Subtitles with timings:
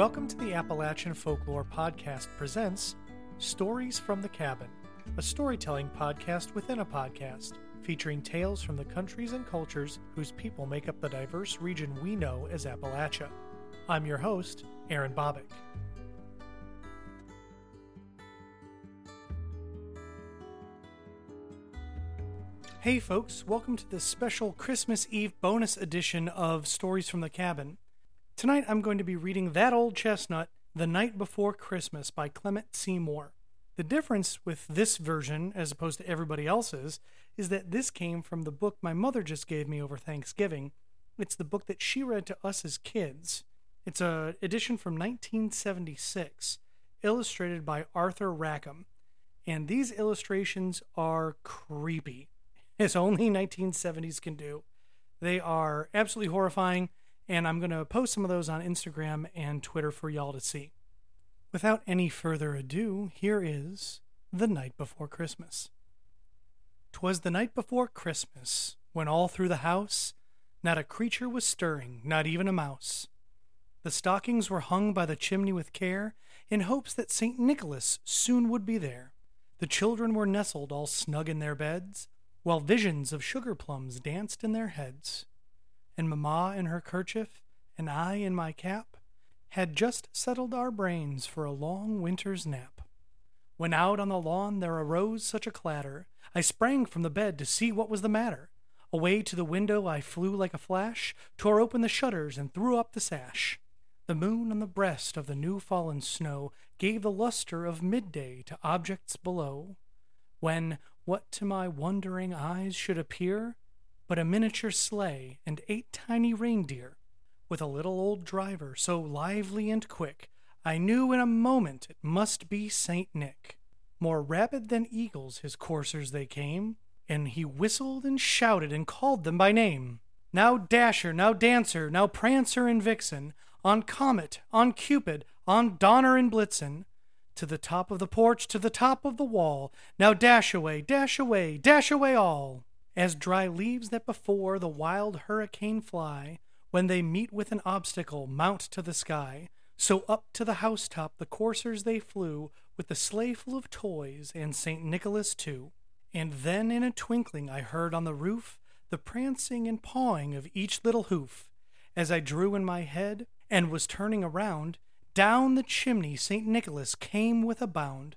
[0.00, 2.96] Welcome to the Appalachian Folklore Podcast presents
[3.36, 4.70] Stories from the Cabin,
[5.18, 10.64] a storytelling podcast within a podcast, featuring tales from the countries and cultures whose people
[10.64, 13.28] make up the diverse region we know as Appalachia.
[13.90, 15.50] I'm your host, Aaron Bobick.
[22.80, 27.76] Hey folks, welcome to this special Christmas Eve bonus edition of Stories from the Cabin.
[28.40, 32.68] Tonight I'm going to be reading That Old Chestnut, The Night Before Christmas by Clement.
[32.88, 33.34] Moore.
[33.76, 37.00] The difference with this version, as opposed to everybody else's,
[37.36, 40.72] is that this came from the book my mother just gave me over Thanksgiving.
[41.18, 43.44] It's the book that she read to us as kids.
[43.84, 46.60] It's a edition from 1976,
[47.02, 48.86] illustrated by Arthur Rackham.
[49.46, 52.30] And these illustrations are creepy
[52.78, 54.62] as only 1970s can do.
[55.20, 56.88] They are absolutely horrifying,
[57.30, 60.40] and I'm going to post some of those on Instagram and Twitter for y'all to
[60.40, 60.72] see.
[61.52, 64.00] Without any further ado, here is
[64.32, 65.70] The Night Before Christmas.
[66.90, 70.12] 'Twas the night before Christmas, when all through the house
[70.64, 73.06] not a creature was stirring, not even a mouse.
[73.84, 76.16] The stockings were hung by the chimney with care,
[76.50, 77.38] in hopes that St.
[77.38, 79.12] Nicholas soon would be there.
[79.58, 82.08] The children were nestled all snug in their beds,
[82.42, 85.26] while visions of sugar plums danced in their heads.
[86.00, 87.42] And Mamma in her kerchief,
[87.76, 88.96] and I in my cap,
[89.50, 92.80] had just settled our brains for a long winter's nap.
[93.58, 97.36] When out on the lawn there arose such a clatter, I sprang from the bed
[97.36, 98.48] to see what was the matter.
[98.94, 102.78] Away to the window I flew like a flash, tore open the shutters, and threw
[102.78, 103.60] up the sash.
[104.06, 108.42] The moon on the breast of the new fallen snow gave the luster of midday
[108.46, 109.76] to objects below.
[110.38, 113.56] When, what to my wondering eyes should appear
[114.10, 116.96] but a miniature sleigh and eight tiny reindeer,
[117.48, 120.28] with a little old driver so lively and quick,
[120.64, 123.56] I knew in a moment it must be Saint Nick.
[124.00, 126.74] More rapid than eagles his coursers they came,
[127.08, 130.00] and he whistled and shouted and called them by name.
[130.32, 133.32] Now Dasher, now Dancer, now Prancer and Vixen,
[133.64, 136.84] on Comet, on Cupid, on Donner and Blitzen,
[137.36, 139.72] to the top of the porch, to the top of the wall.
[140.00, 142.64] Now dash away, dash away, dash away all.
[142.96, 146.38] As dry leaves that before the wild hurricane fly,
[146.70, 149.48] when they meet with an obstacle, mount to the sky.
[149.76, 154.32] So up to the housetop the coursers they flew, with the sleigh full of toys,
[154.34, 154.84] and St.
[154.84, 155.72] Nicholas too.
[156.12, 158.58] And then in a twinkling I heard on the roof
[158.90, 161.48] the prancing and pawing of each little hoof.
[161.96, 164.78] As I drew in my head, and was turning around,
[165.14, 166.46] down the chimney St.
[166.46, 168.16] Nicholas came with a bound.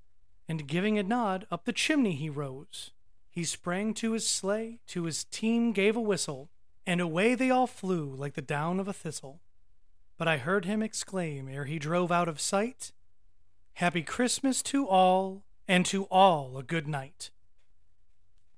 [0.51, 2.91] and giving a nod, up the chimney he rose.
[3.29, 6.49] He sprang to his sleigh, to his team gave a whistle,
[6.85, 9.39] and away they all flew like the down of a thistle.
[10.17, 12.91] But I heard him exclaim ere he drove out of sight,
[13.75, 17.31] Happy Christmas to all, and to all a good night.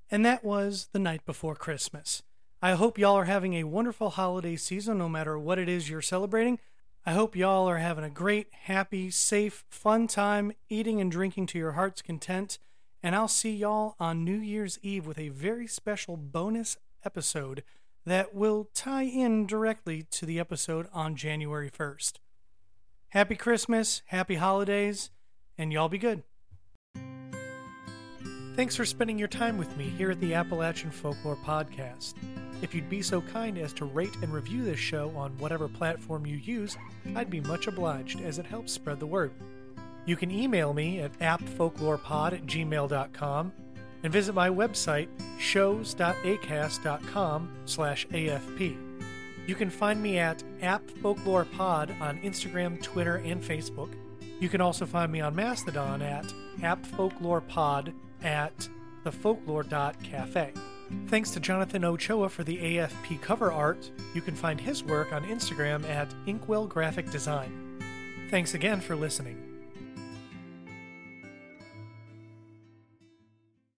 [0.09, 2.23] And that was the night before Christmas.
[2.59, 6.01] I hope y'all are having a wonderful holiday season, no matter what it is you're
[6.01, 6.57] celebrating.
[7.05, 11.57] I hope y'all are having a great, happy, safe, fun time eating and drinking to
[11.57, 12.59] your heart's content.
[13.01, 17.63] And I'll see y'all on New Year's Eve with a very special bonus episode
[18.05, 22.19] that will tie in directly to the episode on January 1st.
[23.09, 25.09] Happy Christmas, happy holidays,
[25.57, 26.23] and y'all be good.
[28.55, 32.13] Thanks for spending your time with me here at the Appalachian Folklore Podcast.
[32.63, 36.25] If you'd be so kind as to rate and review this show on whatever platform
[36.25, 36.77] you use,
[37.13, 39.33] I'd be much obliged as it helps spread the word.
[40.05, 43.51] You can email me at appfolklorepod at gmail.com
[44.03, 48.77] and visit my website, shows.acast.com slash AFP.
[49.45, 53.89] You can find me at appfolklorepod on Instagram, Twitter, and Facebook.
[54.39, 57.93] You can also find me on Mastodon at appfolklorepod
[58.23, 58.69] at
[59.03, 60.53] thefolklore.cafe.
[61.07, 63.91] Thanks to Jonathan Ochoa for the AFP cover art.
[64.13, 67.79] You can find his work on Instagram at Inkwell Graphic Design.
[68.29, 69.52] Thanks again for listening.